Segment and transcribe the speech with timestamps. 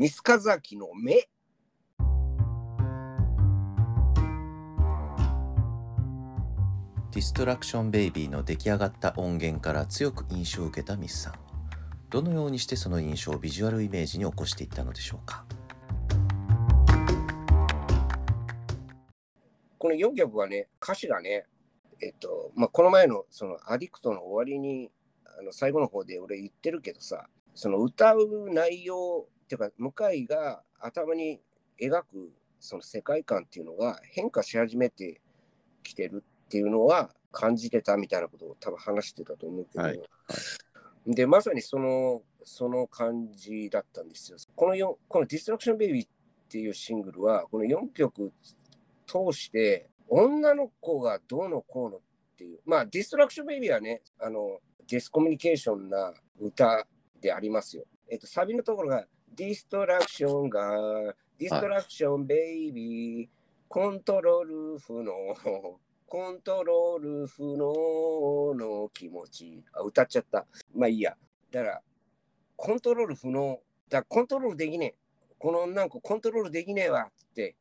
[0.00, 1.12] ミスカザキの目。
[1.12, 11.34] ディストラクションベイビーの出来上がった音源から強く印象を受けたミスさん。
[12.08, 15.44] どのようにしてその印象をビジュアルイメージに起こしていったのでしょうか？
[19.76, 21.44] この4曲はね、歌詞がね、
[22.00, 24.90] えっと、まあ、この前のそのアディクトの終わりに、
[25.38, 31.40] あの最後の方で俺言ってるけどさ、その歌う内容っていうか、向井が頭に
[31.80, 35.20] 描くその世界観っていうのが変化し始めて
[35.82, 40.00] きてるっていうのは感じてたみたいなことを多分話してたと思うけど、はい
[41.06, 44.38] で、まさにその、その感じだったんですよ。
[44.54, 46.08] この4、このディストラクションベイビーっ
[46.48, 48.32] ていうシングルは、この4曲
[49.06, 52.00] 通して、女の子がどうのこうのっ
[52.36, 54.58] ていう、まあ、 DESTRUCTION BABY はね、あの、
[54.88, 56.86] ディスコミュニケーションな歌
[57.20, 57.84] でありますよ。
[58.08, 59.06] えっと、サビのところが、
[59.40, 63.28] DESTRUCTION が、 DESTRUCTION BABY、
[63.68, 65.12] コントロール不能、
[66.06, 69.64] コントロール不能の気持ち。
[69.72, 70.46] あ、歌っちゃった。
[70.74, 71.16] まあいいや。
[71.50, 71.82] だから、
[72.54, 73.58] コントロール不能。
[73.88, 74.94] だコントロールできねえ。
[75.38, 77.56] この女の子コントロールできねえわって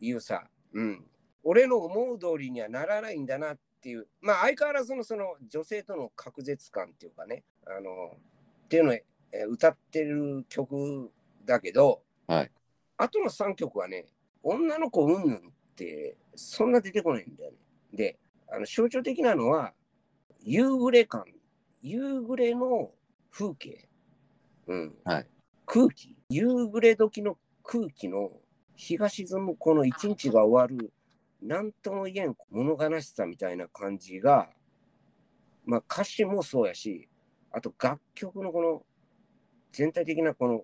[0.00, 1.04] いうさ、うん。
[1.44, 4.08] 俺の思う通りにはならないんだなっていう。
[4.22, 7.44] まあ相変わらずのその女性との隔絶感っていうかね。
[7.66, 8.16] あの、
[8.64, 8.96] っていうのを
[9.32, 11.10] えー歌ってる曲
[11.44, 12.50] だけど、はい。
[12.96, 14.06] あとの3曲はね、
[14.42, 15.40] 女の子うんぬんっ
[15.74, 17.56] てそんな出てこないんだよね。
[17.92, 19.72] で、あの象徴的なのは、
[20.40, 21.24] 夕暮れ感、
[21.80, 22.90] 夕暮れの
[23.30, 23.88] 風景、
[24.66, 25.26] うん、はい。
[25.66, 28.30] 空気、夕暮れ時の空気の
[28.76, 30.92] 日が沈むこの一日が終わる、
[31.40, 34.50] なんとも言えん物悲しさみたいな感じが、
[35.64, 37.08] まあ歌詞もそうやし、
[37.50, 38.82] あと楽曲のこの
[39.72, 40.62] 全体的なこの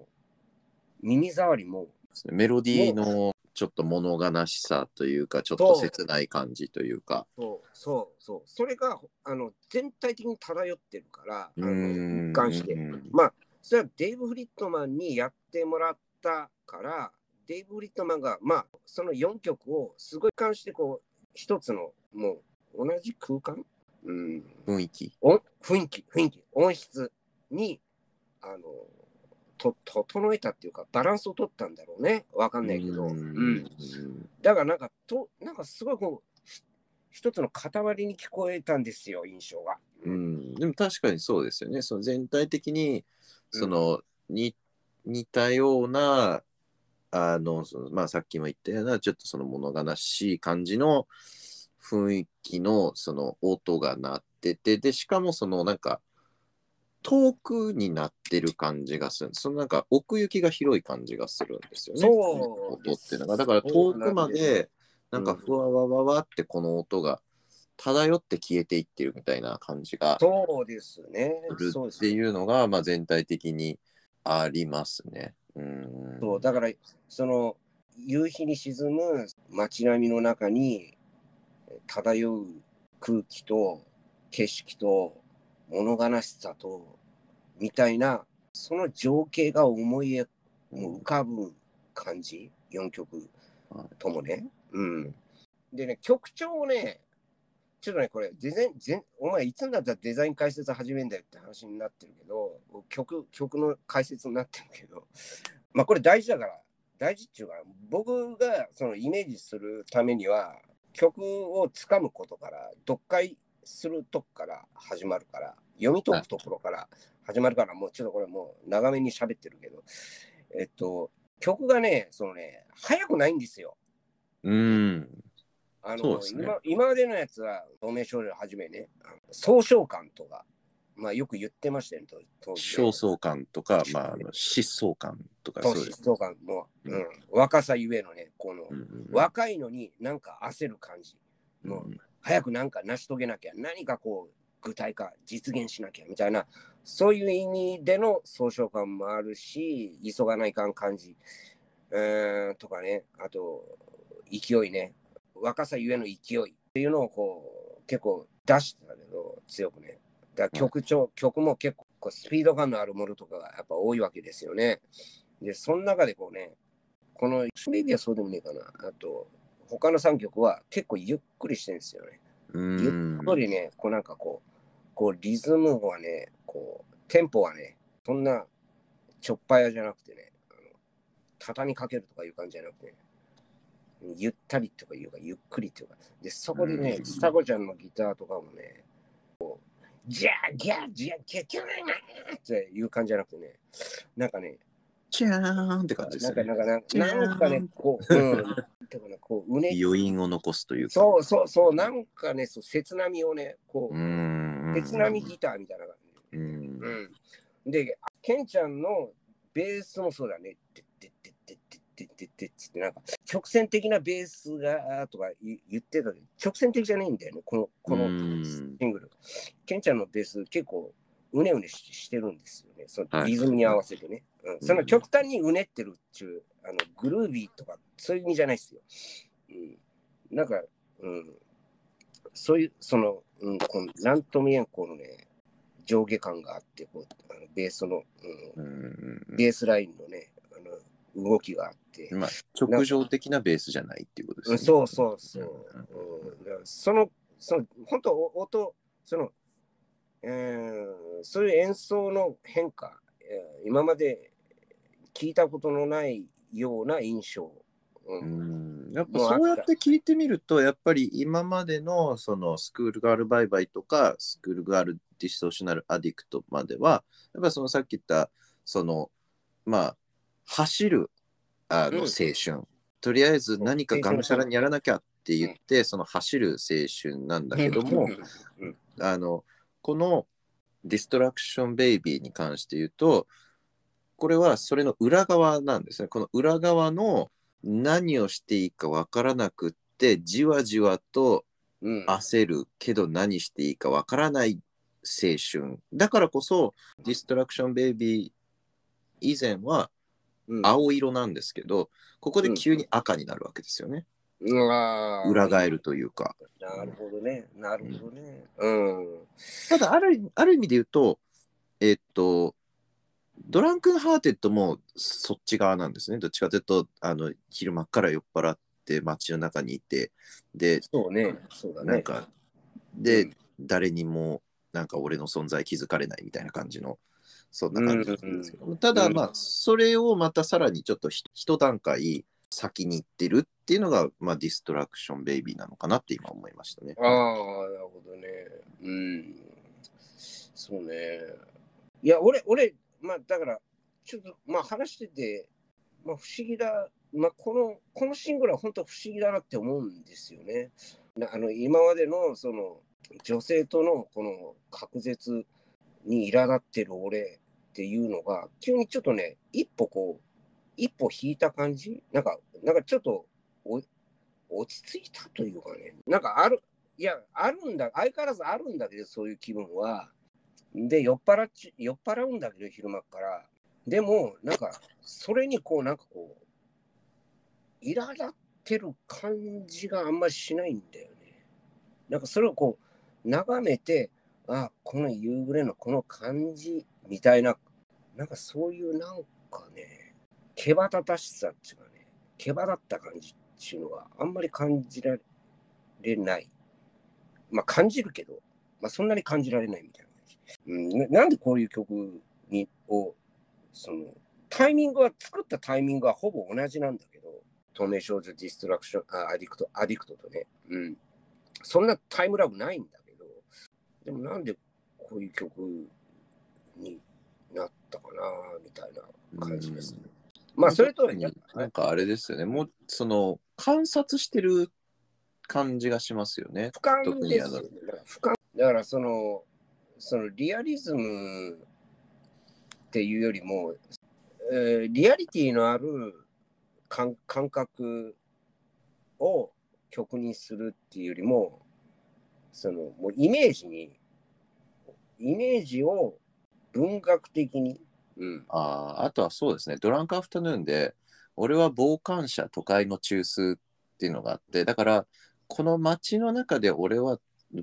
[1.02, 1.88] 耳障りも
[2.30, 7.26] メロディーのちょっと物悲しさというか、ちょっと切ない感じというか。
[7.36, 8.42] そうそうそう。
[8.44, 12.76] それがあの全体的に漂ってるから、一貫して。
[13.10, 17.10] まあ、それはデイブ・フリットマンにやってもらったから、
[17.48, 22.42] デイブ・フリットマンが、まあ、その4曲をすごい一貫して、こう、一つの、も
[22.74, 23.64] う、同じ空間、
[24.04, 25.12] うん、雰囲気。
[25.20, 27.10] 音雰囲気、雰囲気、音質
[27.50, 27.80] に、
[28.40, 28.68] あの、
[29.58, 32.24] と整えたっていうか、バランスを取ったんだろうね。
[32.32, 33.04] わかんないけど。
[33.04, 33.70] ううんん。
[34.40, 36.62] だからなんかと、なんかすごいこう、ひ
[37.10, 37.70] 一つの塊
[38.06, 39.78] に聞こえたんですよ、印象が。
[40.04, 41.82] うん、でも確かにそうですよね。
[41.82, 43.04] その全体的に
[43.50, 44.54] その、に
[45.04, 46.42] 似たような
[47.10, 51.06] あのまあさっきも言ったようなちょっとその物悲しい感じの
[51.82, 56.00] 雰囲気のその音が鳴っててでしかもそのなんか
[57.02, 62.00] 遠くになってる感じがするそのなんか奥行きが広い感じがするんですよね。
[62.00, 64.68] そう音っていうのがだから遠くまで
[65.10, 67.20] なんかふわわわわってこの音が
[67.76, 71.34] 漂って消えていってるみたいな感じがそうですね。
[71.58, 73.78] するっていうのが、まあ、全体的に
[74.24, 75.34] ありますね。
[75.54, 76.18] うん。
[76.20, 76.70] そうだから、
[77.08, 77.56] その
[77.96, 80.96] 夕日に沈む街並みの中に
[81.86, 82.46] 漂う
[83.00, 83.80] 空気と
[84.30, 85.16] 景色と
[85.68, 86.98] 物悲しさと
[87.58, 90.20] みたいなその情景が思い
[90.72, 91.52] 浮かぶ
[91.94, 93.28] 感じ？4曲
[93.98, 94.46] ともね。
[94.72, 95.14] うん、
[95.72, 97.00] でね曲調をね
[97.80, 105.04] ちょっとねこれデザイン全お前いつになったらデザイン解説始めんだよって話になってるけど曲曲の解説になってるけど
[105.72, 106.60] まあこれ大事だから
[106.98, 107.54] 大事っていうか
[107.88, 110.56] 僕がそのイメージするためには
[110.92, 113.36] 曲をつかむことから読解
[113.68, 116.88] するとこから始まるから読み解くところから
[117.24, 119.82] 始まるからもうちょっとこれもう長めに喋ってるけど
[120.58, 123.76] えっと曲がねそのね早くないんですよ。
[124.42, 125.08] うん。
[125.82, 128.88] あの、そうですね今今までのやつは、透明少女はじめね、
[129.30, 130.44] 総称感とか、
[130.96, 136.02] まあよく言ってましたよね、当当時ね焦燥感とか、まあ、あの疾走感とかそうです。
[136.02, 141.16] 疾走感も、うんうん、若さゆえのね、この、うんうん若いのになんか焦る感じ。
[141.64, 146.46] うん早くなんか成し遂げなきゃ、何かこう、具体化、実現しなきゃみたいな、
[146.84, 151.16] そういう意味での総称感もあるし、急がないかん感じ、
[151.90, 153.64] うーん、とかね、あと、
[154.30, 154.94] 勢いね、
[155.34, 159.98] 若さゆえの勢いっていうのをこう、結構出してたけど、強くね。
[160.34, 164.80] だから曲調、曲も結構スピード感のあるものとかがやっぱ多いわけですよね。
[165.40, 166.54] で、その中でこうね、
[167.14, 168.72] このメディはそうでもねえかな。
[168.88, 169.28] あと、
[169.68, 172.20] 他の3曲は結構ゆっくりしてるんですよね。
[172.52, 174.50] うんゆっくりね、こうなんかこう、
[174.94, 178.46] こうリズムはね、こう、テンポはね、そんな
[179.20, 180.60] ちょっぱやじゃなくてね、あの
[181.38, 182.94] 畳みかけるとかいう感じじゃなくて、
[184.16, 188.84] ゆったりとかいうか、ゆっくりというか、で、そこでねう、んスタコちゃんのギターとかもね、
[189.38, 189.78] こう
[190.08, 193.58] ギャーギャーギャーギャーギャーっていう感じじゃなくてね、
[194.16, 194.58] なんかね、
[195.10, 196.64] チャーンって感じですなんか、よね。
[196.64, 200.92] なんか、なんかなんかね、こう、うん、 だからこう、うね、余韻を残すというか。
[200.92, 204.74] そうそうそう、なんかね、そう、切なみをね、こうう、ん。
[204.74, 205.96] 切なみギターみたいな感
[206.32, 206.36] じ。
[206.38, 206.78] うん。
[207.64, 207.70] うん。
[207.70, 209.12] で、ケンちゃんの
[209.54, 210.56] ベースもそうだね。
[210.72, 213.02] てってってってってってってってってなんか
[213.32, 219.10] 直線的なベースがとか言言ってたけど、直線的じゃないんだよね、このこのうんシングル。
[219.66, 220.92] ケンちゃんのベース結構
[221.32, 222.84] うねうねししてるんですよね。
[222.86, 224.22] そのはいリズムに合わせてね。
[224.44, 228.80] うん、その極端にうねってるっていう、あのグルービーとかそういう意味じゃないですよ。
[230.30, 230.62] うん、なんか、
[231.00, 231.30] うん、
[232.34, 235.28] そういう、その、うん、このなんとも言えんこのね、
[235.88, 238.02] 上下感があってこうあのベースの、
[238.56, 238.62] うん。
[238.62, 242.30] うんベースラインのねあの動きがあって、まあ、
[242.60, 244.54] 直情的なベースじゃないっていうことですね。
[244.54, 247.08] うんそうそうそう、うんうんその
[247.38, 248.74] その本当お音
[249.04, 249.30] その、
[250.22, 254.27] えーそういう演奏の変化、えー今まで
[255.18, 257.52] 聞いたことのないような印象、
[258.06, 258.90] ううん。
[258.90, 267.02] んやっぱそうやって聞いてみると、やっぱり今までのそのスクールガールバイバイとか、スクールガールディストーショナルアディクトまでは、
[267.34, 268.30] やっぱそのさっき言った、
[268.64, 269.10] その、
[269.66, 269.96] まあ、
[270.46, 271.10] 走る
[271.68, 272.04] あのうん。
[272.04, 272.62] 青春、
[273.00, 278.08] とりあえず何かがむしゃらにやらなきゃって言って、その走る青春なんだけども、
[278.60, 278.76] うん。
[279.00, 279.44] あの
[279.82, 280.26] この
[280.84, 283.26] ディストラクションベイビーに関して言うと
[284.18, 286.08] これはそれの裏側なんですね。
[286.08, 287.30] この裏側の
[287.62, 291.44] 何をしていいかわからなくってじわじわと
[291.80, 292.04] うん。
[292.06, 294.58] 焦るけど何していいかわからない
[295.04, 295.78] 青春。
[295.94, 298.30] だからこそディストラクションベイビー
[299.20, 299.88] 以前は
[300.48, 300.66] うん。
[300.66, 301.88] 青色なんですけど
[302.18, 304.04] ここで急に赤になるわけですよね、
[304.40, 305.30] うんあー。
[305.30, 306.34] 裏返るというか。
[306.60, 307.46] なるほどね。
[307.56, 308.44] なるほどね。
[308.58, 309.06] うん。
[309.68, 311.20] ただあるある意味で言うと、
[311.80, 312.56] えっと、
[313.48, 316.18] Drunken Hearted もそっち側なんですね。
[316.18, 320.12] どっちかというと、あの昼間っから酔っ払って街の中にいて、
[320.54, 322.28] で、そうねそうだねなんか、
[322.94, 324.40] で、うん誰にも
[324.72, 326.98] なんか俺の存在気づかれないみたいな感じの、
[327.50, 336.94] そんな感じなんですけど、ただうんまあ、それをまたさらにちょっとひ一段階先に行ってるっていうのが、まあ、ディストラクションベイビーなのかなって今思いましたね。
[336.98, 338.28] ああ、なるほどね。
[338.82, 339.34] うん。
[340.54, 341.20] そうね。
[342.02, 343.60] いや、俺、俺、まあ、だから、
[344.04, 345.48] ちょっと、まあ、話してて、
[346.04, 346.88] まあ、不思議だ。
[347.12, 350.70] まあ、この、このシングルは本当不思議だなって思うんですよね。
[351.30, 352.80] あの、今までの、その、
[353.24, 355.46] 女性との、この、隔絶
[356.04, 360.22] に苛立ってる俺っていうのが、急にちょっとね、一歩こう、
[360.76, 362.02] 一歩引いた感じ？
[362.12, 363.26] なんか、なんかちょっと、
[363.64, 363.86] 落
[364.66, 366.62] ち着いたというかね、なんかある、
[366.96, 370.10] いや、あるんだ、相変わらずあるんだけど、そういう気分は。
[370.74, 373.46] で、酔っ払っち酔っ払うんだけど、昼間から。
[373.86, 378.28] でも、なんか、それにこう、なんかこう、苛立っ
[378.64, 381.46] てる感じがあんまりしないんだよね。
[382.08, 382.78] なんかそれをこ
[383.24, 384.10] う、眺めて、
[384.46, 387.56] あ、この夕暮れのこの感じみたいな、
[388.16, 390.14] なんかそういうなんかね、
[390.54, 395.16] けばたたしさっていうかね、けばだった感じっていうのはあんまり感じら
[396.00, 396.50] れない。
[397.50, 398.34] まあ感じるけど、
[398.80, 400.07] まあそんなに感じられないみたいな。
[400.66, 403.14] うん、ななんでこういう曲にを、
[403.72, 404.14] その、
[404.48, 407.28] タイミングは、作ったタイミングはほぼ同じなんだけど、
[407.74, 410.96] 透明少女ディストラクション、あアディクト、アディクトとね、うん。
[411.62, 413.24] そんなタイムラグないんだけど、
[414.04, 414.54] でもなんで
[414.96, 415.88] こういう曲
[416.76, 417.00] に
[417.54, 418.22] なったかな、
[418.64, 420.00] みたいな感じですね。
[420.56, 421.12] まあそれとは
[421.54, 424.70] なんかあれですよね、もうその観察してる
[425.46, 426.72] 感じがしますよね。
[426.74, 427.68] 俯瞰ですよね。
[428.56, 429.44] だからその、
[429.98, 433.74] そのリアリズムっていうよりも、
[434.52, 436.14] えーリアリティのある
[436.88, 438.16] 感感覚
[439.18, 439.50] を
[439.90, 441.60] 曲にするっていうよりも、
[442.52, 443.98] そのもうイメージに、
[445.18, 446.14] イメージを
[446.72, 447.80] 文学的に、
[448.16, 450.94] うん、ああとはそうですね、ドランクアフタヌーンで、
[451.36, 453.56] 俺は傍観者都会の中枢っ
[453.98, 455.06] ていうのがあって、だから、
[455.46, 457.18] この街の中で俺は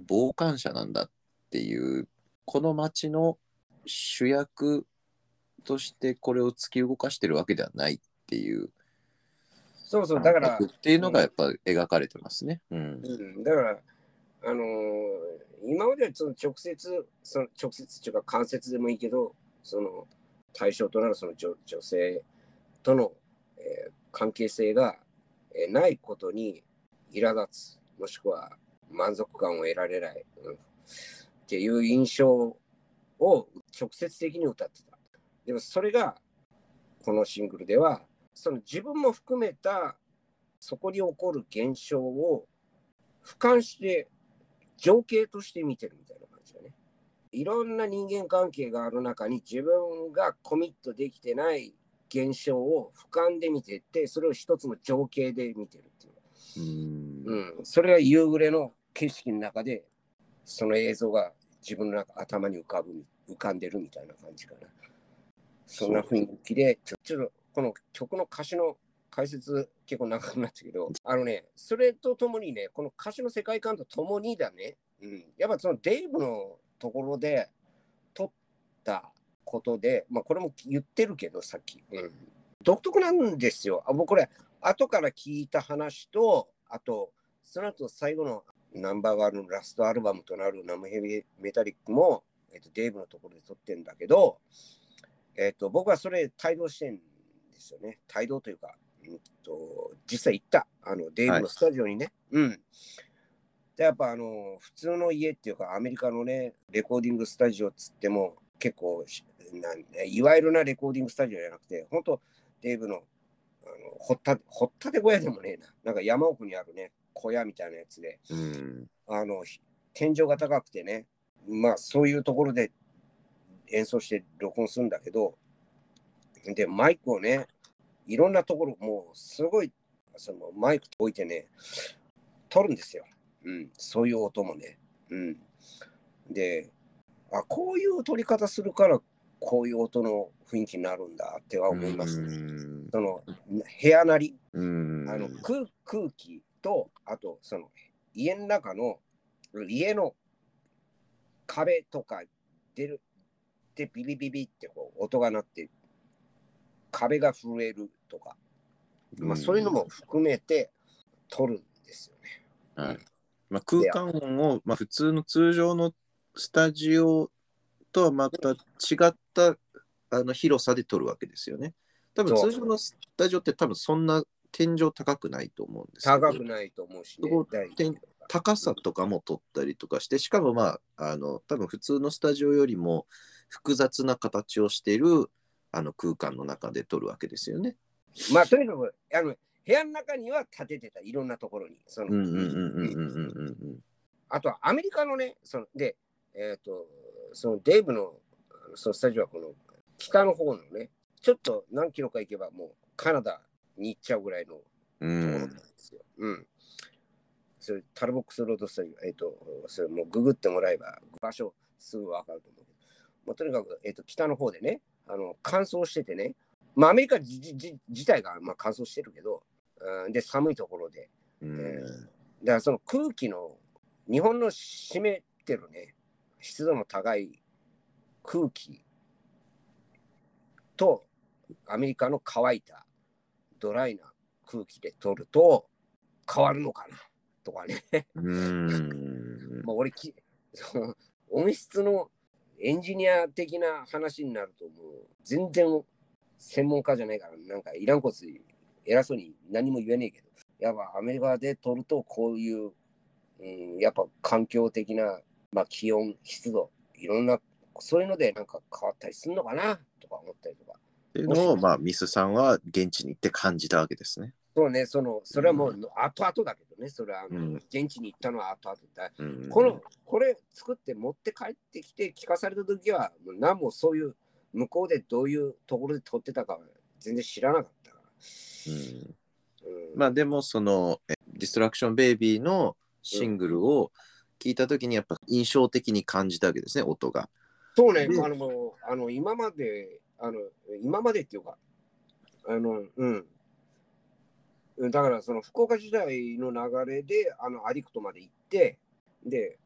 [0.10, 1.10] 傍観者なんだっ
[1.50, 2.08] ていう、
[2.46, 3.38] この街の
[3.86, 4.86] 主役
[5.64, 8.70] としてこれを突き動かしてるわけではないっていう
[9.88, 12.60] そうそう、だから、っていうのがやっぱ描かれてますね。
[12.72, 13.02] うん。
[13.04, 13.80] うん、だから、
[14.46, 14.66] あのー
[15.68, 20.08] 今まではその直接、その直接っていうか間接でもいいけど、その
[20.54, 22.22] 対象となるその女女性
[22.84, 23.14] との、
[23.58, 24.96] ええー関係性が、
[25.54, 26.64] えーないことに
[27.12, 28.52] 苛立つ、もしくは
[28.90, 30.58] 満足感を得られない、うん
[31.46, 32.58] っていう印象を
[33.80, 34.98] 直接的に歌ってた。
[35.46, 36.16] でもそれが
[37.04, 38.02] このシングルでは
[38.34, 39.96] その自分も含めた
[40.60, 42.46] そこに起こる現象を
[43.24, 44.10] 俯瞰して
[44.78, 46.74] 情景として見てるみたいな感じだね。
[47.32, 51.76] いろんな人間関係がある中に自分がコミットできてない
[52.10, 56.16] 現象を俯瞰で見てってそれを一つの情景で見てるっていう。
[56.58, 59.86] うんうん、それが夕暮れの景色の中で
[60.46, 64.68] その映像が自分の中頭に浮かぶ浮かんでるみたいな感じかな。
[65.66, 68.78] そんな雰囲気でちょちょっとこの曲の歌詞の
[69.10, 77.50] 解説結構長くなったけど あのねそれとともにねこの歌詞の世界観とともにだね、うん、やっぱそのデイブのところで
[78.14, 78.32] 撮っ
[78.84, 79.12] た
[79.44, 82.12] ことでまあこれも言ってるけどさっき、うん、
[82.62, 83.84] 独特なんですよ。
[83.88, 84.30] あ僕これ
[84.68, 87.12] 後から聞いた話と、あと、
[87.44, 88.44] その後最後の
[88.76, 94.38] ナンバーワンのラストアルバムとなるナムヘビメタリックも、えっと、デーブのところで撮ってんだけど、
[95.38, 97.02] えっと、僕はそれ帯同してんで
[97.58, 98.00] すよね。
[98.16, 98.76] 帯同というか、
[99.08, 102.12] うんと、実際行った、あのデーブのスタジオにね。
[102.32, 102.60] うん。
[103.76, 112.22] で、やっぱあの、普通の家っていうか、アメリカのね、レコーディングスタジオっつっても、結構しなんいわゆるなレコーディングスタジオじゃなくて、本当
[112.62, 113.04] デーブの
[113.64, 115.74] あの掘った掘ったて小屋でもねえな。
[115.84, 119.60] なんか山奥にあるね、小屋みたいなやつで、うんあのひ
[119.94, 121.08] 天井が高くてね、
[121.48, 122.72] まあそういうところで
[123.72, 125.36] 演奏して録音するんだけど、
[126.54, 127.48] で、マイクをね、
[128.06, 129.72] いろんなところ、もうすごい、
[130.18, 131.48] そのマイク置いてね、
[132.50, 133.06] 撮るんですよ。
[133.44, 134.78] うん、そういう音もね。
[135.10, 135.38] うん。
[136.30, 136.70] で、
[137.32, 139.00] あ、こういう撮り方するから、
[139.40, 142.36] こういう音の雰囲気になるんだっては思いますね。
[142.36, 143.22] うんその
[143.82, 147.70] 部屋なり、うんあの空空気と、あとその
[148.16, 148.98] 家の中の
[149.70, 150.16] 家の
[151.46, 152.24] 壁とか
[152.74, 153.02] 出る
[153.76, 155.70] でビビビビってこう音が鳴って
[156.90, 158.36] 壁が震えるとか、
[159.20, 160.72] まあ、そういうのも含めて
[161.30, 162.44] 撮るんですよね。
[162.88, 162.98] はい
[163.52, 165.94] まあ、空間音を、まあ、普通の通常の
[166.36, 167.30] スタジオ
[167.92, 168.56] とはまた違
[169.06, 169.56] った
[170.10, 171.76] あの広さで撮るわけですよね。
[172.16, 174.24] 多分通常のスタジオって多分そんな
[174.58, 177.94] 天井高くないと思うんですけど高くないと思うし、ねそこ、大天
[178.30, 183.06] 高さとかも撮ったりとかしてしかもまああの多分普通のスタジオよりも
[183.50, 185.30] 複雑な形をしている
[185.74, 187.76] あの空間の中で撮るわけですよね。
[188.34, 189.36] まあとにかくあの
[189.66, 191.76] 部屋の中には建ててたいろんなところに。
[191.86, 192.08] その
[194.30, 195.98] あとはアメリカのね、そので、
[196.34, 196.88] えっ、と、
[197.34, 198.14] そのデーブの
[198.76, 199.50] そのスタジオはこの
[199.98, 200.90] 北の方のね、
[201.22, 203.42] ちょっと何キロか行けばもうカナダ
[203.78, 204.66] に行っちゃうぐらいのとこ
[205.02, 206.02] うろなんんですよ。
[206.18, 206.48] うん。
[207.60, 209.36] それタルボックスロードスタジオ、えっ、と、
[209.68, 212.78] それもうググってもらえば場所すぐわかると思うけど、
[213.26, 216.36] まあ、とにかく、えっ、と、北の方でね、あの乾燥しててね、
[216.76, 219.44] まあアメリカ自体がまあ乾燥してるけど、
[220.06, 221.10] うん、で、寒いところで、
[221.42, 222.16] うんえ
[222.46, 223.58] だからその空気の
[224.10, 225.02] 日本の湿っ
[225.46, 225.96] てるね
[226.40, 227.42] 湿度の高い
[228.24, 228.86] 空気
[230.78, 231.06] と
[231.68, 232.85] アメリカの乾いた
[233.66, 234.04] ドライな
[234.46, 235.66] 空気で取ると
[236.32, 236.98] 変わるのかな
[237.44, 237.84] とかね。
[238.14, 239.62] うん。
[239.66, 240.14] まあ俺き
[240.54, 240.96] その
[241.32, 242.12] 音質の
[242.60, 245.84] エンジニア的な話になるともう全然
[246.38, 248.28] 専門家じゃないからなんかいらんこつ
[248.86, 250.30] 偉そうに何も言えねえけど。
[250.60, 252.72] やっぱアメリカで撮るとこういう、
[253.40, 255.20] うん、やっぱ環境的な、
[255.52, 257.42] まあ、気温湿度いろんな
[257.80, 260.80] そういうのでなんか変わったりするのかなとか思ったりとか
[261.16, 264.34] っていうのを、まあ、ミスさんは現地に行って感じたわけですね。
[264.54, 274.16] そうねそのそれはもう後々だけどねそれはあのうん現地に行ったのは後々だうんこの、これ作って持って帰ってきて聞かされた時は、もう何もそういう、
[274.54, 276.60] 向こうでどういうところで撮ってたかは
[277.00, 278.74] 全然知らなかったから。
[278.74, 279.16] うん
[279.94, 283.92] うん、まあでもそのえディストラクションベイビーのシングルを
[284.40, 287.30] 聞いた時にやっぱ印象的に感じたわけですね音が。
[287.76, 290.40] そうね、であのあの今まで、あの
[290.82, 291.58] 今までっていうか、
[292.48, 293.26] あの、うん。
[294.78, 298.78] うんだからその福岡時代の流れであのアディクトまで行って、
[299.26, 299.58] で、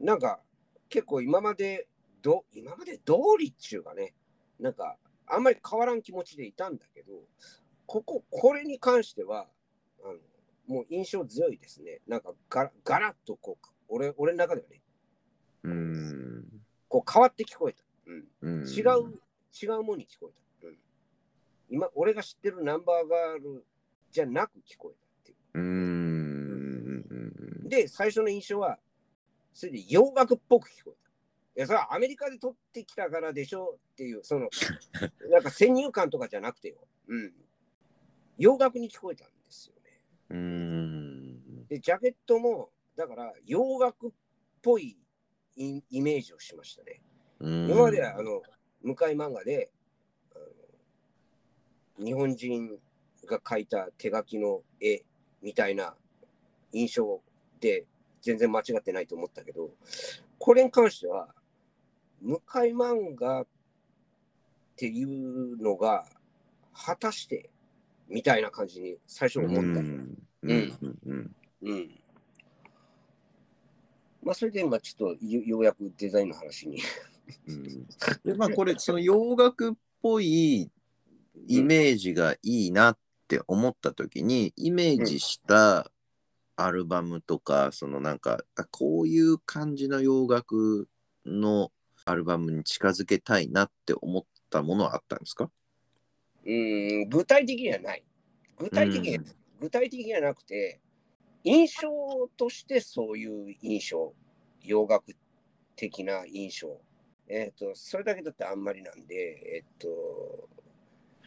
[0.00, 0.40] なんか
[0.88, 1.86] 結構今まで
[2.22, 4.14] ど、今まで通りっちゅうかね、
[4.58, 4.96] なんか
[5.26, 7.12] あんまり変わらん気持ちでいたんだけど、
[7.84, 9.46] ここ、これに関しては、
[10.02, 10.14] あの
[10.66, 12.00] もう印象強いですね。
[12.08, 14.80] なんかガガラッとこう、俺俺の中ではね、
[15.62, 16.44] うん
[16.88, 17.82] こう変わって聞こえた。
[18.06, 19.20] うんうん違う、
[19.62, 20.32] 違うものに聞こえ
[20.62, 20.68] た。
[20.68, 20.78] うん、
[21.70, 23.64] 今、俺が知ってるナンバーガール
[24.10, 25.58] じゃなく聞こえたっていう。
[27.64, 27.68] う。
[27.68, 28.78] で、最初の印象は、
[29.52, 31.10] それで洋楽っぽく聞こえた。
[31.56, 34.48] いや、それはアメリカで撮ってきたからでしょっていう、その、
[35.30, 36.86] なんか先入観とかじゃなくてよ。
[37.08, 37.34] うん。
[38.38, 40.00] 洋楽に聞こえたんですよね。
[40.30, 41.66] うーん。
[41.66, 44.10] で、ジャケットも、だから洋楽っ
[44.62, 44.98] ぽい
[45.56, 47.00] イイメージをしましたね。
[47.38, 48.42] うん今まではあの
[48.86, 49.68] 向井漫画で
[51.98, 52.78] 日本人
[53.26, 55.02] が描いた手書きの絵
[55.42, 55.94] みたいな
[56.72, 57.20] 印象
[57.58, 57.84] で
[58.22, 59.70] 全然間違ってないと思ったけど
[60.38, 61.28] これに関しては
[62.22, 63.46] 向井漫画っ
[64.76, 66.04] ていうのが
[66.72, 67.50] 果たして
[68.08, 69.60] みたいな感じに最初思った。
[69.60, 71.90] うんうんうんうんうん。
[74.22, 76.78] まあそれで今ちょっとよようやくデザインの話に。
[77.46, 77.86] うん
[78.24, 80.70] でまあこれその洋楽っぽい
[81.48, 85.90] イメージがいいなって思った時にイメージした
[86.56, 90.88] アルバムとかそのなんかあこういう感じの洋楽
[91.24, 91.70] の
[92.04, 95.50] アルバムに近づけたいなって思ったものはあったんですか？
[96.44, 98.04] うん、具体的にはない。
[98.58, 99.24] 具体的に、うん
[99.58, 100.82] 具体的にはなくて、
[101.42, 101.88] 印象
[102.36, 104.12] としてそういう印象、
[104.62, 105.16] 洋楽
[105.74, 106.78] 的な印象。
[107.28, 109.14] えっ、と、それだけだってあんまりなんで、
[109.56, 110.48] えっ、と、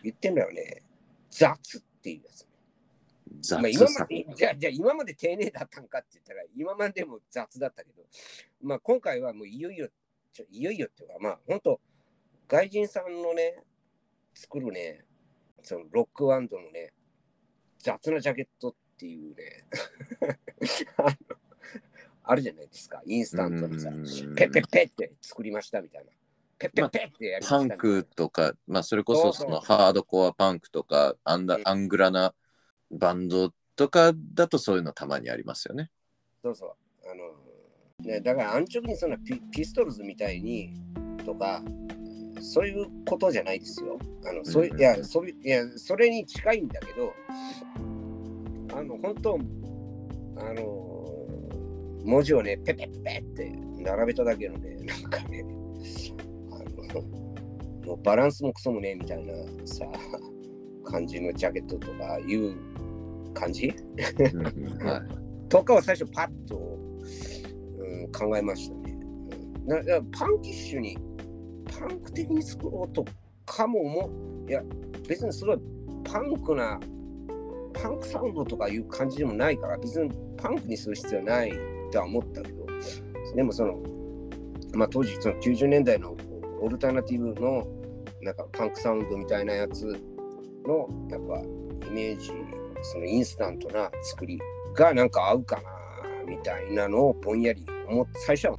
[0.04, 0.84] 言ってんだよね、
[1.30, 2.48] 雑っていうやつ。
[3.52, 8.04] まあ、雑さ今までじゃあじゃあ今まで丁寧だったんかって言ったら今までも雑だったけど、
[8.62, 9.88] まあ、今回はもういよいよ
[10.34, 11.80] ちょいよいよっていうかまあ本当
[12.48, 13.64] 外人さんのね
[14.34, 15.06] 作るね
[15.62, 16.92] そのロックバンドのね
[17.78, 19.66] 雑なジャケットっていうね。
[20.98, 21.39] あ の
[22.30, 23.02] あるじゃないですか。
[23.06, 24.04] インスタントでさうん。
[24.36, 26.12] ペッペッペッって作りましたみたいな。
[26.60, 27.82] ペッペッペッってやりましたパンみたいな。
[27.82, 32.34] クとか、まあ、それこそそのハードコアパンクとかアンダうんアングラな
[32.92, 35.90] バンドとかだとそういうのたまにありますよね。
[36.44, 36.72] そうそう。
[37.10, 40.74] あの、ね、だから安直にそんなピピストルズみたいに
[41.26, 41.64] とか、
[42.42, 43.98] そういうことじゃないですよ。
[44.26, 47.14] あの、そういうんいや、そういういや、それに近いんだけど、
[48.76, 49.40] あの、本当
[50.38, 50.89] あの、
[52.10, 55.46] 文字をね、ペペッペって並べただけのね、なんかね、
[56.52, 56.58] あ
[56.96, 57.02] の、
[57.86, 59.34] もうバランスもクソもね、みたいな
[59.66, 59.86] さ、
[60.84, 62.56] 感じのジャケットとかいう
[63.34, 63.68] 感じ？
[64.80, 65.50] はい。
[65.50, 66.58] とかは最初パッと、
[67.78, 68.98] うん、考えましたね。
[69.66, 70.98] うん、なパンキッシュに
[71.80, 73.06] パンク的に作ろうと
[73.46, 74.10] かも思
[74.48, 74.50] う。
[74.50, 74.64] いや
[75.08, 75.60] 別にすごい
[76.04, 76.80] パンクな
[77.74, 81.54] パンクサウンドとかいう感じでもないから別にパンクにする必要ない
[81.90, 82.66] とは思ったけど
[83.36, 83.78] でもその
[84.74, 86.16] まあ当時その90年代の
[86.62, 87.66] オルタナティブの
[88.22, 89.86] なんかパンクサウンドみたいなやつ
[90.66, 92.32] のやっぱイメージ
[92.82, 94.40] そのインスタントな作り
[94.76, 95.62] がなんか合うかな
[96.28, 98.58] みたいなのをぼんやり思って最初は